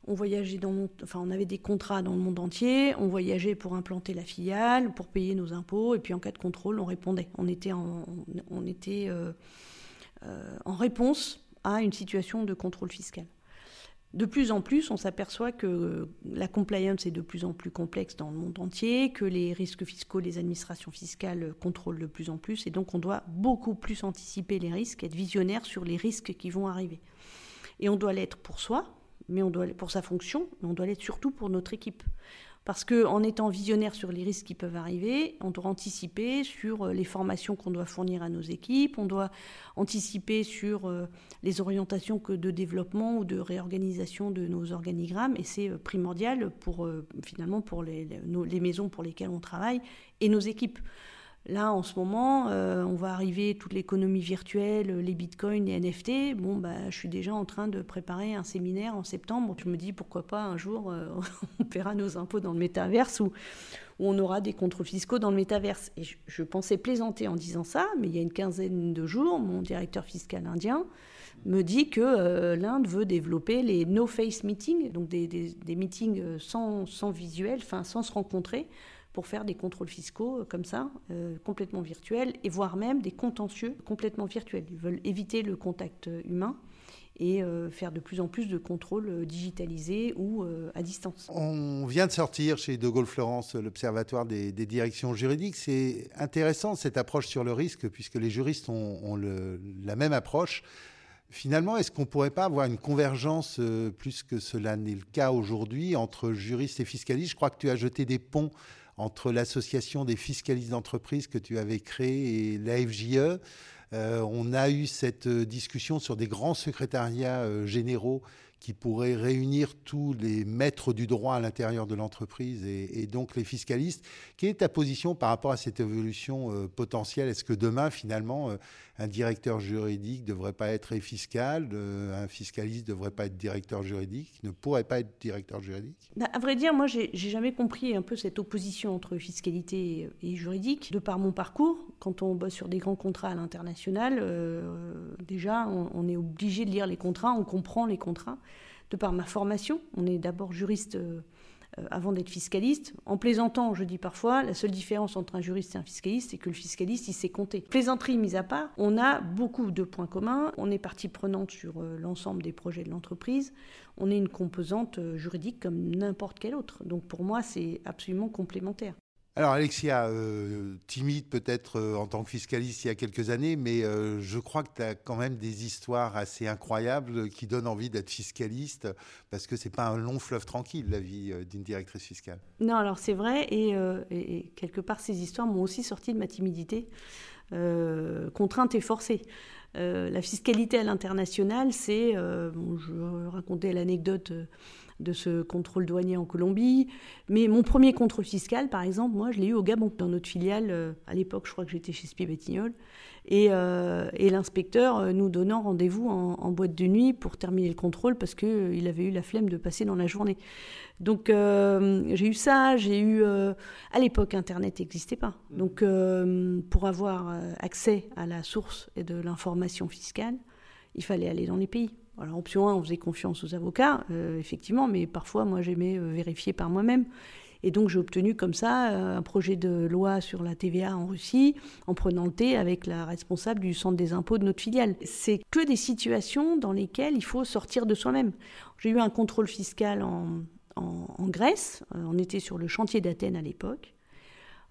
[0.06, 3.74] on voyageait dans, enfin, on avait des contrats dans le monde entier, on voyageait pour
[3.74, 7.28] implanter la filiale, pour payer nos impôts, et puis en cas de contrôle, on répondait.
[7.38, 8.04] On était en,
[8.50, 9.10] on était,
[10.64, 13.26] en réponse à une situation de contrôle fiscal.
[14.14, 18.14] De plus en plus, on s'aperçoit que la compliance est de plus en plus complexe
[18.14, 22.36] dans le monde entier, que les risques fiscaux, les administrations fiscales contrôlent de plus en
[22.36, 26.34] plus, et donc on doit beaucoup plus anticiper les risques, être visionnaire sur les risques
[26.34, 27.00] qui vont arriver.
[27.80, 28.84] Et on doit l'être pour soi,
[29.28, 32.02] mais on doit pour sa fonction, mais on doit l'être surtout pour notre équipe.
[32.64, 36.92] Parce qu'en étant visionnaire sur les risques qui peuvent arriver, on doit anticiper sur euh,
[36.92, 39.32] les formations qu'on doit fournir à nos équipes, on doit
[39.74, 41.06] anticiper sur euh,
[41.42, 45.34] les orientations que de développement ou de réorganisation de nos organigrammes.
[45.36, 46.88] Et c'est euh, primordial pour,
[47.24, 49.80] finalement pour les, les maisons pour lesquelles on travaille
[50.20, 50.78] et nos équipes.
[51.46, 56.36] Là, en ce moment, euh, on va arriver toute l'économie virtuelle, les bitcoins, les NFT.
[56.36, 59.56] Bon, bah, je suis déjà en train de préparer un séminaire en septembre.
[59.58, 61.08] Je me dis pourquoi pas un jour euh,
[61.58, 63.32] on paiera nos impôts dans le métaverse ou,
[63.98, 65.92] on aura des contrôles fiscaux dans le métaverse.
[65.96, 69.38] Et je, pensais plaisanter en disant ça, mais il y a une quinzaine de jours,
[69.38, 70.86] mon directeur fiscal indien
[71.44, 77.60] me dit que euh, l'Inde veut développer les no-face meetings, donc des, meetings sans, visuel,
[77.62, 78.68] sans se rencontrer
[79.12, 83.10] pour faire des contrôles fiscaux euh, comme ça, euh, complètement virtuels, et voire même des
[83.10, 84.64] contentieux complètement virtuels.
[84.70, 86.56] Ils veulent éviter le contact euh, humain
[87.18, 90.44] et faire de plus en plus de contrôles digitalisés ou
[90.74, 91.30] à distance.
[91.32, 95.54] On vient de sortir chez De Gaulle Florence l'Observatoire des, directions juridiques.
[95.54, 100.62] C'est intéressant cette approche sur le risque, puisque les juristes ont, la même approche.
[101.28, 103.60] Finalement, est-ce qu'on ne pourrait pas avoir une convergence,
[103.98, 107.32] plus que cela n'est le cas aujourd'hui, entre juristes et fiscalistes?
[107.32, 108.50] Je crois que tu as jeté des ponts
[109.02, 113.40] entre l'association des fiscalistes d'entreprise que tu avais créée et l'AFJE.
[113.92, 118.22] Euh, on a eu cette discussion sur des grands secrétariats euh, généraux
[118.62, 123.42] qui pourraient réunir tous les maîtres du droit à l'intérieur de l'entreprise et, donc les
[123.42, 124.06] fiscalistes.
[124.36, 127.28] Quelle est ta position par rapport à cette évolution euh, potentielle?
[127.28, 128.50] Est-ce que demain, finalement,
[128.98, 133.82] un directeur juridique ne devrait pas être fiscal, un fiscaliste ne devrait pas être directeur
[133.82, 136.10] juridique, ne pourrait pas être directeur juridique?
[136.16, 140.36] Bah, À vrai dire, moi, j'ai jamais compris un peu cette opposition entre fiscalité et
[140.36, 140.92] juridique.
[140.92, 145.66] De par mon parcours, quand on bosse sur des grands contrats à l'international, euh, déjà,
[145.68, 148.38] on, est obligé de lire les contrats, on comprend les contrats.
[148.92, 150.96] De par ma formation, on est d'abord juriste.
[150.96, 151.22] Euh,
[151.78, 152.92] euh, avant d'être fiscaliste.
[153.06, 156.36] En plaisantant, je dis parfois, la seule différence entre un juriste et un fiscaliste, c'est
[156.36, 157.62] que le fiscaliste, il sait compter.
[157.62, 160.52] Plaisanterie mise à part, on a beaucoup de points communs.
[160.58, 163.54] On est partie prenante sur euh, l'ensemble des projets de l'entreprise.
[163.96, 166.84] On est une composante juridique comme n'importe quelle autre.
[166.84, 168.92] Donc pour moi, c'est absolument complémentaire.
[169.34, 173.56] Alors Alexia, euh, timide peut-être euh, en tant que fiscaliste il y a quelques années,
[173.56, 177.66] mais euh, je crois que tu as quand même des histoires assez incroyables qui donnent
[177.66, 178.88] envie d'être fiscaliste,
[179.30, 182.40] parce que c'est pas un long fleuve tranquille la vie d'une directrice fiscale.
[182.60, 186.90] Non, alors c'est vrai, et, quelque part ces histoires m'ont aussi sorti de ma timidité,
[188.34, 189.22] contrainte et forcée.
[189.74, 192.12] la fiscalité à l'international, c'est,
[192.52, 194.32] bon, je racontais l'anecdote
[195.02, 196.88] de ce contrôle douanier en Colombie.
[197.28, 200.28] Mais mon premier contrôle fiscal, par exemple, moi, je l'ai eu au Gabon, dans notre
[200.28, 200.68] filiale.
[200.70, 202.74] Euh, à l'époque, je crois que j'étais chez Spi Batignolles.
[203.24, 207.74] Et, euh, et l'inspecteur euh, nous donnant rendez-vous en, boîte de nuit pour terminer le
[207.74, 210.36] contrôle parce qu'il avait eu la flemme de passer dans la journée.
[210.98, 213.24] Donc j'ai eu ça, j'ai eu...
[213.24, 215.34] à l'époque, Internet n'existait pas.
[215.50, 215.84] Donc
[216.70, 220.34] pour avoir accès à la source et de l'information fiscale,
[220.94, 221.90] il fallait aller dans les pays.
[222.20, 226.12] Alors, option 1, on faisait confiance aux avocats, euh, effectivement, mais parfois, moi, j'aimais euh,
[226.12, 227.06] vérifier par moi-même.
[227.64, 231.06] Et donc, j'ai obtenu comme ça euh, un projet de loi sur la TVA en
[231.06, 231.54] Russie,
[231.86, 234.96] en prenant le thé avec la responsable du centre des impôts de notre filiale.
[235.04, 238.32] C'est que des situations dans lesquelles il faut sortir de soi-même.
[238.78, 240.42] J'ai eu un contrôle fiscal en,
[240.76, 241.84] en Grèce.
[241.94, 243.94] On était sur le chantier d'Athènes à l'époque.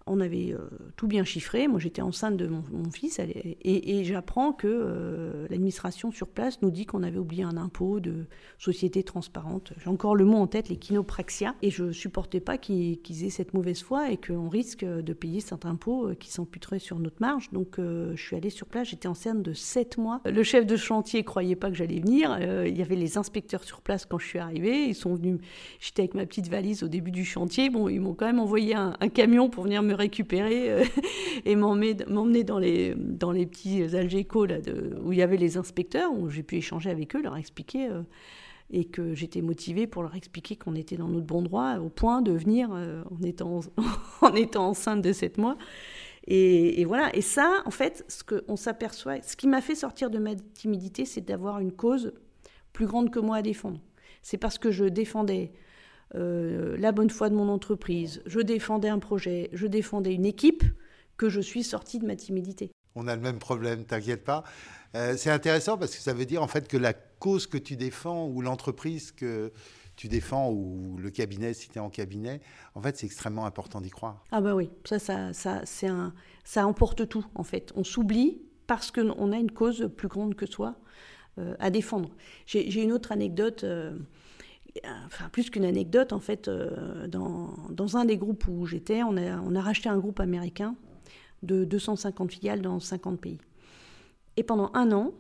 [0.07, 1.67] On avait euh, tout bien chiffré.
[1.67, 6.85] Moi, j'étais enceinte de mon, fils et, j'apprends que euh, l'administration sur place nous dit
[6.85, 8.25] qu'on avait oublié un impôt de
[8.57, 9.73] société transparente.
[9.77, 11.55] J'ai encore le mot en tête, les kinopraxia.
[11.61, 15.65] Et je supportais pas qu'ils aient cette mauvaise foi et qu'on risque de payer cet
[15.65, 17.49] impôt euh, qui s'amputerait sur notre marge.
[17.51, 18.89] Donc, je suis allée sur place.
[18.89, 20.21] J'étais enceinte de 7 mois.
[20.25, 22.37] Le chef de chantier croyait pas que j'allais venir.
[22.65, 24.85] il y avait les inspecteurs sur place quand je suis arrivée.
[24.85, 25.39] Ils sont venus.
[25.79, 27.69] J'étais avec ma petite valise au début du chantier.
[27.69, 30.83] Bon, ils m'ont quand même envoyé un, un camion pour venir me me récupérer
[31.45, 31.93] et m'emmener
[32.43, 36.29] dans les, dans les petits algécos là, de, où il y avait les inspecteurs, où
[36.29, 37.89] j'ai pu échanger avec eux, leur expliquer
[38.71, 42.21] et que j'étais motivée pour leur expliquer qu'on était dans notre bon droit au point
[42.21, 43.59] de venir euh, en, étant,
[44.21, 45.57] en étant enceinte de 7 mois.
[46.27, 50.19] Et, voilà, et ça, en fait, ce qu'on s'aperçoit, ce qui m'a fait sortir de
[50.19, 52.13] ma timidité, c'est d'avoir une cause
[52.73, 53.81] plus grande que moi à défendre.
[54.21, 55.51] C'est parce que je défendais
[56.15, 60.63] euh, la bonne foi de mon entreprise, je défendais un projet, je défendais une équipe,
[61.21, 62.71] que je suis sortie de ma timidité.
[62.95, 64.43] On a le même problème, t'inquiète pas.
[64.95, 67.75] Euh, c'est intéressant parce que ça veut dire en fait que la cause que tu
[67.75, 69.53] défends ou l'entreprise que
[69.95, 72.41] tu défends ou le cabinet si tu es en cabinet,
[72.73, 74.25] en fait c'est extrêmement important d'y croire.
[74.31, 77.71] Ah bah oui, ça, ça, ça, c'est un, ça emporte tout en fait.
[77.75, 80.75] On s'oublie parce qu'on a une cause plus grande que soi
[81.37, 82.09] euh, à défendre.
[82.47, 83.63] J'ai, une autre anecdote.
[83.63, 83.95] Euh,
[85.05, 86.49] enfin plus qu'une anecdote, en fait,
[87.07, 90.75] dans, dans, un des groupes où j'étais, on a, on a racheté un groupe américain
[91.43, 93.39] de 250 filiales dans 50 pays.
[94.37, 95.13] Et pendant un an,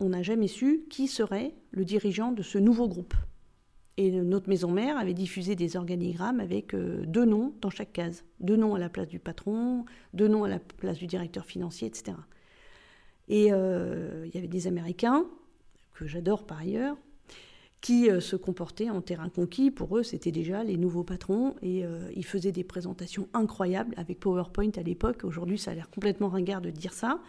[0.00, 3.14] on n'a jamais su qui serait le dirigeant de ce nouveau groupe.
[3.96, 8.24] Et notre maison mère avait diffusé des organigrammes avec euh, deux noms dans chaque case.
[8.38, 9.84] Deux noms à la place du patron,
[10.14, 12.16] deux noms à la place du directeur financier, etc.
[13.26, 15.26] Et euh, il y avait des Américains,
[15.94, 16.96] que j'adore par ailleurs,
[17.80, 19.70] qui euh, se comportaient en terrain conquis.
[19.70, 24.18] Pour eux, c'était déjà les nouveaux patrons et euh, ils faisaient des présentations incroyables avec
[24.18, 25.24] PowerPoint à l'époque.
[25.24, 27.20] Aujourd'hui, ça a l'air complètement ringard de dire ça.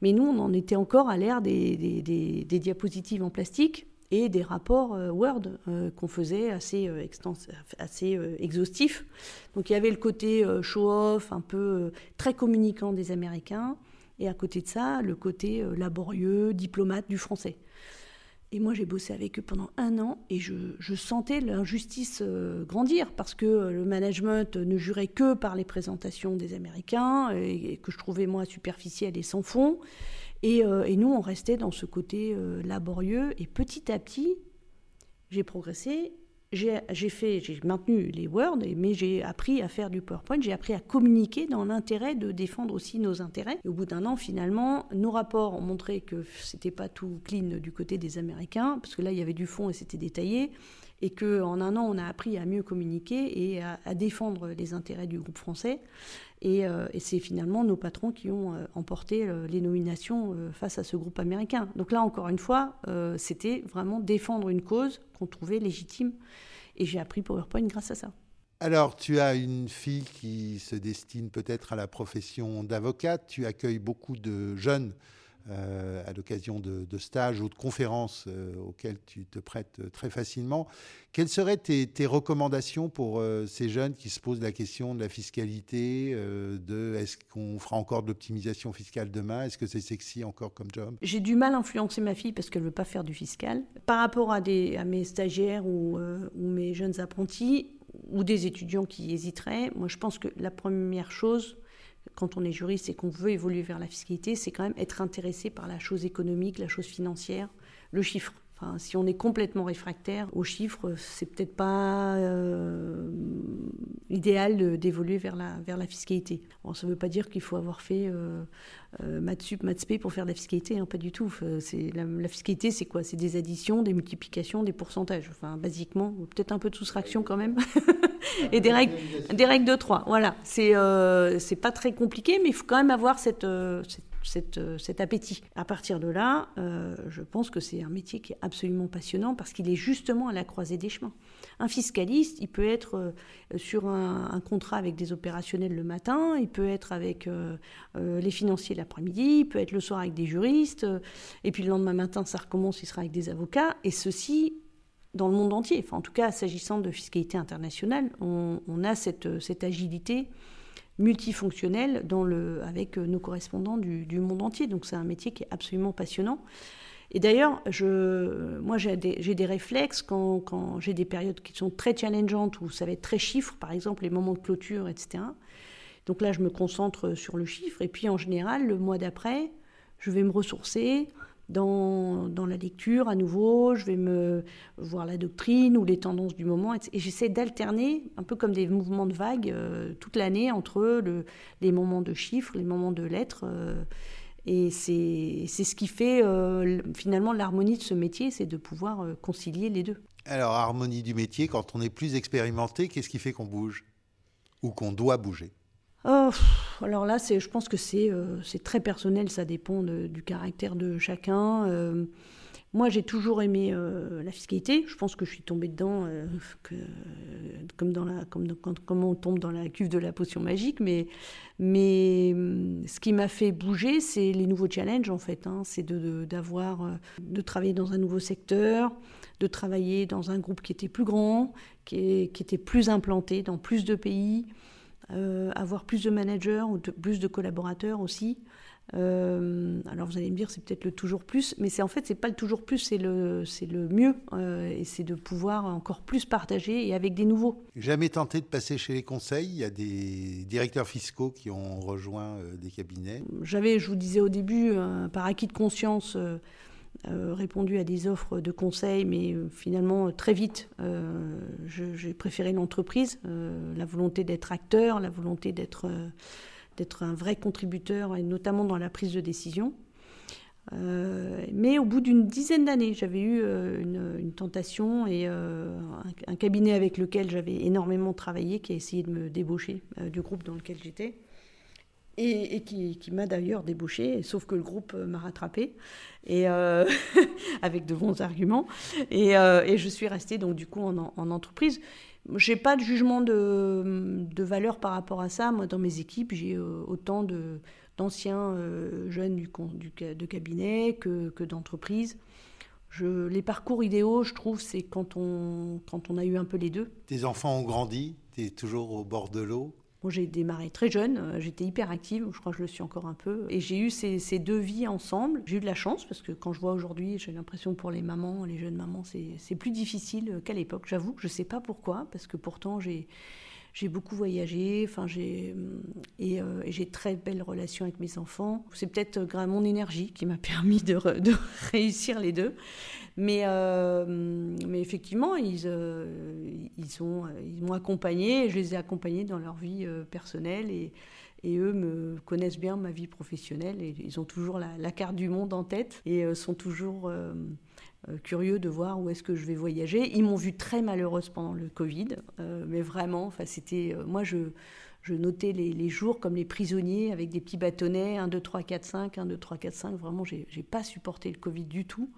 [0.00, 2.02] Mais nous, on en était encore à l'ère des,
[2.48, 5.42] diapositives en plastique et des rapports euh, Word
[5.96, 6.90] qu'on faisait assez,
[7.78, 9.06] assez exhaustifs.
[9.54, 13.76] Donc il y avait le côté show-off, un peu très communicant des Américains,
[14.18, 17.56] et à côté de ça, le côté laborieux, diplomate du français.
[18.54, 23.10] Et moi, j'ai bossé avec eux pendant un an et je, sentais l'injustice euh, grandir
[23.12, 27.90] parce que euh, le management ne jurait que par les présentations des Américains et, que
[27.90, 29.80] je trouvais, moi, superficiel et sans fond.
[30.44, 33.32] Euh, et nous, on restait dans ce côté laborieux.
[33.40, 34.36] Et petit à petit,
[35.30, 36.12] j'ai progressé
[36.52, 40.74] j'ai fait, j'ai maintenu les Word, mais j'ai appris à faire du PowerPoint, j'ai appris
[40.74, 43.58] à communiquer dans l'intérêt de défendre aussi nos intérêts.
[43.66, 47.72] Au bout d'un an, finalement, nos rapports ont montré que c'était pas tout clean du
[47.72, 50.50] côté des Américains, parce que là, il y avait du fond et c'était détaillé,
[51.00, 55.08] et qu'en un an, on a appris à mieux communiquer et à défendre les intérêts
[55.08, 55.80] du groupe français.
[56.44, 60.84] Euh, et, c'est finalement nos patrons qui ont euh, emporté euh, les nominations face à
[60.84, 61.68] ce groupe américain.
[61.76, 62.76] Donc là, encore une fois,
[63.16, 66.12] c'était vraiment défendre une cause qu'on trouvait légitime.
[66.76, 68.12] Et j'ai appris PowerPoint grâce à ça.
[68.60, 73.26] Alors, tu as une fille qui se destine peut-être à la profession d'avocate.
[73.26, 74.94] Tu accueilles beaucoup de jeunes
[75.50, 80.08] euh, à l'occasion de, stages ou de conférences euh, auxquelles tu te prêtes euh, très
[80.08, 80.68] facilement.
[81.12, 86.14] Quelles seraient tes, recommandations pour ces jeunes qui se posent la question de la fiscalité,
[86.14, 89.44] de est-ce qu'on fera encore de l'optimisation fiscale demain?
[89.44, 90.96] Est-ce que c'est sexy encore comme job?
[91.02, 93.62] J'ai du mal à influencer ma fille parce qu'elle ne veut pas faire du fiscal.
[93.84, 95.98] Par rapport à, mes stagiaires ou
[96.34, 97.68] mes jeunes apprentis,
[98.08, 101.56] ou des étudiants qui hésiteraient, moi je pense que la première chose,
[102.14, 105.00] quand on est juriste et qu'on veut évoluer vers la fiscalité, c'est quand même être
[105.00, 107.48] intéressé par la chose économique, la chose financière,
[107.90, 108.32] le chiffre.
[108.78, 113.10] Si on est complètement réfractaire aux chiffres, c'est peut-être pas euh,
[114.10, 116.40] idéal d'évoluer vers la, vers la fiscalité.
[116.64, 118.42] Bon, ça ne veut pas dire qu'il faut avoir fait euh,
[119.02, 121.32] euh, maths sup, maths pour faire de la fiscalité, hein, pas du tout.
[121.94, 123.02] La, la fiscalité, c'est quoi?
[123.02, 125.28] C'est des additions, des multiplications, des pourcentages.
[125.30, 127.56] Enfin, basiquement, peut-être un peu de soustraction quand même.
[128.52, 128.94] et des règles,
[129.34, 130.04] des règles de 3.
[130.06, 133.82] Voilà, c'est euh, pas très compliqué, mais il faut quand même avoir cette, euh,
[134.22, 135.42] cette, euh, cet appétit.
[135.54, 139.52] À partir de là, je pense que c'est un métier qui est absolument passionnant parce
[139.52, 141.12] qu'il est justement à la croisée des chemins.
[141.58, 143.14] Un fiscaliste, il peut être
[143.56, 147.28] sur un, contrat avec des opérationnels le matin, il peut être avec
[147.94, 150.86] les financiers l'après-midi, il peut être le soir avec des juristes,
[151.44, 154.62] et puis le lendemain matin, ça recommence, il sera avec des avocats, et ceci
[155.14, 155.82] dans le monde entier.
[155.84, 160.28] Enfin, en tout cas, s'agissant de fiscalité internationale, on, a cette, cette, agilité
[160.98, 164.66] multifonctionnelle dans le, avec nos correspondants du, monde entier.
[164.66, 166.38] Donc c'est un métier qui est absolument passionnant.
[167.10, 171.70] Et d'ailleurs, je, moi j'ai des, des, réflexes quand, quand j'ai des périodes qui sont
[171.70, 175.24] très challengeantes, où ça va être très chiffre, par exemple les moments de clôture, etc.
[176.06, 177.82] Donc là, je me concentre sur le chiffre.
[177.82, 179.50] Et puis en général, le mois d'après,
[179.98, 181.08] je vais me ressourcer,
[181.52, 184.44] dans, la lecture à nouveau, je vais me
[184.78, 188.66] voir la doctrine ou les tendances du moment, et j'essaie d'alterner, un peu comme des
[188.66, 191.24] mouvements de vagues, euh, toute l'année entre le,
[191.60, 193.44] les moments de chiffres, les moments de lettres.
[193.44, 193.84] Euh,
[194.44, 199.68] et c'est ce qui fait euh, finalement l'harmonie de ce métier, c'est de pouvoir concilier
[199.68, 200.02] les deux.
[200.24, 203.84] Alors, harmonie du métier, quand on est plus expérimenté, qu'est-ce qui fait qu'on bouge?
[204.62, 205.52] Ou qu'on doit bouger?
[206.04, 206.30] Oh,
[206.80, 208.10] alors là, je pense que c'est
[208.64, 211.66] très personnel, ça dépend du caractère de chacun.
[212.74, 214.84] Moi, j'ai toujours aimé euh, la fiscalité.
[214.88, 216.26] Je pense que je suis tombée dedans euh,
[217.76, 220.80] comme, dans la, comme, comme, on tombe dans la cuve de la potion magique.
[220.80, 221.06] Mais,
[221.60, 225.46] hum, ce qui m'a fait bouger, c'est les nouveaux challenges, en fait.
[225.46, 225.62] Hein.
[225.66, 228.90] C'est de, d'avoir, euh, de, travailler dans un nouveau secteur,
[229.40, 231.52] de travailler dans un groupe qui était plus grand,
[231.84, 234.46] qui était plus implanté dans plus de pays,
[235.54, 238.38] avoir plus de managers ou plus de collaborateurs aussi.
[238.94, 242.06] Euh, alors vous allez me dire c'est peut-être le toujours plus, mais c'est en fait
[242.06, 245.64] c'est pas le toujours plus, c'est le c'est le mieux euh, et c'est de pouvoir
[245.64, 247.64] encore plus partager et avec des nouveaux.
[247.74, 249.46] Jamais tenté de passer chez les conseils.
[249.46, 253.22] Il y a des directeurs fiscaux qui ont rejoint euh, des cabinets.
[253.42, 254.72] J'avais, je vous disais au début,
[255.12, 256.16] par acquis de conscience.
[257.08, 260.68] Répondu à des offres de conseils, mais finalement très vite,
[261.66, 265.86] j'ai préféré l'entreprise, la volonté d'être acteur, la volonté d'être
[267.00, 269.72] un vrai contributeur, et notamment dans la prise de décision.
[270.72, 275.76] Euh, mais au bout d'une dizaine d'années, j'avais eu euh, une, tentation et euh,
[276.26, 280.44] un, cabinet avec lequel j'avais énormément travaillé qui a essayé de me débaucher du groupe
[280.44, 281.18] dans lequel j'étais
[282.18, 285.74] et, qui, m'a d'ailleurs débauché, sauf que le groupe m'a rattrapé
[286.26, 286.46] et
[287.62, 288.66] avec de bons arguments
[289.10, 291.80] et, je suis restée donc du coup en, en entreprise.
[292.36, 295.50] J'ai pas de jugement de, valeur par rapport à ça.
[295.50, 297.26] Moi, dans mes équipes, j'ai euh, autant
[297.96, 302.18] d'anciens euh, jeunes du, de cabinet que, que d'entreprises.
[303.00, 306.68] Les parcours idéaux, je trouve, c'est quand on, quand on a eu un peu les
[306.68, 306.90] deux.
[307.06, 309.74] Tes enfants ont grandi, tu es toujours au bord de l'eau
[310.10, 313.06] j'ai démarré très jeune, euh, j'étais hyper active, je crois que je le suis encore
[313.06, 313.46] un peu.
[313.48, 315.42] Et j'ai eu ces, ces, deux vies ensemble.
[315.46, 318.02] J'ai eu de la chance parce que quand je vois aujourd'hui, j'ai l'impression pour les
[318.02, 320.86] mamans, les jeunes mamans, c'est plus difficile qu'à l'époque.
[320.86, 323.06] J'avoue que je ne sais pas pourquoi, parce que pourtant j'ai
[323.72, 325.54] j'ai beaucoup voyagé, enfin j'ai
[326.18, 328.64] et, euh, et j'ai très belles relations avec mes enfants.
[328.74, 330.98] C'est peut-être grâce à mon énergie qui m'a permis de,
[331.72, 332.54] réussir les deux.
[333.16, 334.06] Mais, euh,
[334.66, 339.54] mais effectivement, ils, euh, ils, ont, ils m'ont accompagné, je les ai accompagnés dans leur
[339.54, 340.92] vie personnelle et,
[341.44, 345.28] et eux me connaissent bien ma vie professionnelle et ils ont toujours la, carte du
[345.28, 347.34] monde en tête et sont toujours euh,
[348.22, 350.10] curieux de voir où est-ce que je vais voyager.
[350.16, 352.08] Ils m'ont vu très malheureuse pendant le Covid,
[352.40, 354.50] euh, mais vraiment, enfin, c'était, euh, moi, je,
[355.02, 358.62] je notais les, les, jours comme les prisonniers avec des petits bâtonnets, 1, 2, 3,
[358.62, 359.96] 4, 5, 1, 2, 3, 4, 5.
[359.96, 362.10] Vraiment, j'ai, pas supporté le Covid du tout.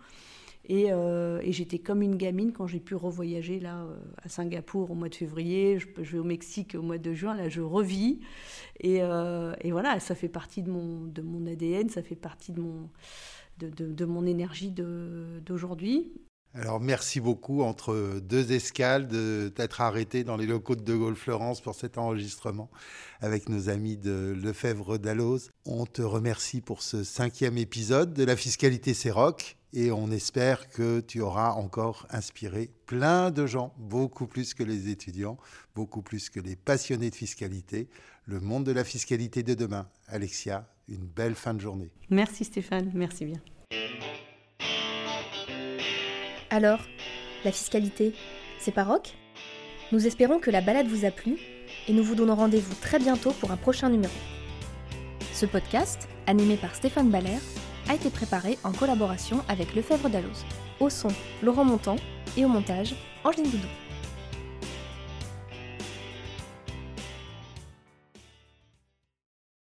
[0.66, 3.86] Et, et, j'étais comme une gamine quand j'ai pu revoyager là
[4.22, 5.78] à Singapour au mois de février.
[5.78, 7.34] Je, je, vais au Mexique au mois de juin.
[7.34, 8.20] Là, je revis.
[8.80, 12.62] Et, et voilà, ça fait partie de mon, de mon ADN, ça fait partie de
[12.62, 12.88] mon,
[13.58, 16.12] de, mon énergie d'aujourd'hui.
[16.56, 21.16] Alors merci beaucoup entre deux escales de t'être arrêté dans les locaux de De Gaulle
[21.16, 22.70] Florence pour cet enregistrement
[23.20, 25.50] avec nos amis de Lefebvre d'Alloz.
[25.66, 30.68] On te remercie pour ce cinquième épisode de La fiscalité c'est rock et on espère
[30.68, 35.36] que tu auras encore inspiré plein de gens, beaucoup plus que les étudiants,
[35.74, 37.88] beaucoup plus que les passionnés de fiscalité,
[38.26, 39.88] le monde de la fiscalité de demain.
[40.06, 41.90] Alexia, une belle fin de journée.
[42.10, 43.40] Merci Stéphane, merci bien.
[46.50, 46.80] Alors,
[47.44, 48.14] la fiscalité,
[48.58, 49.14] c'est pas rock?
[49.92, 51.36] Nous espérons que la balade vous a plu
[51.88, 54.14] et nous vous donnons rendez-vous très bientôt pour un prochain numéro.
[55.32, 57.38] Ce podcast, animé par Stéphane Baller,
[57.88, 60.44] a été préparé en collaboration avec Lefebvre Dalloz.
[60.80, 61.08] Au son,
[61.42, 61.96] Laurent Montant
[62.36, 63.68] et au montage, Angeline Doudou.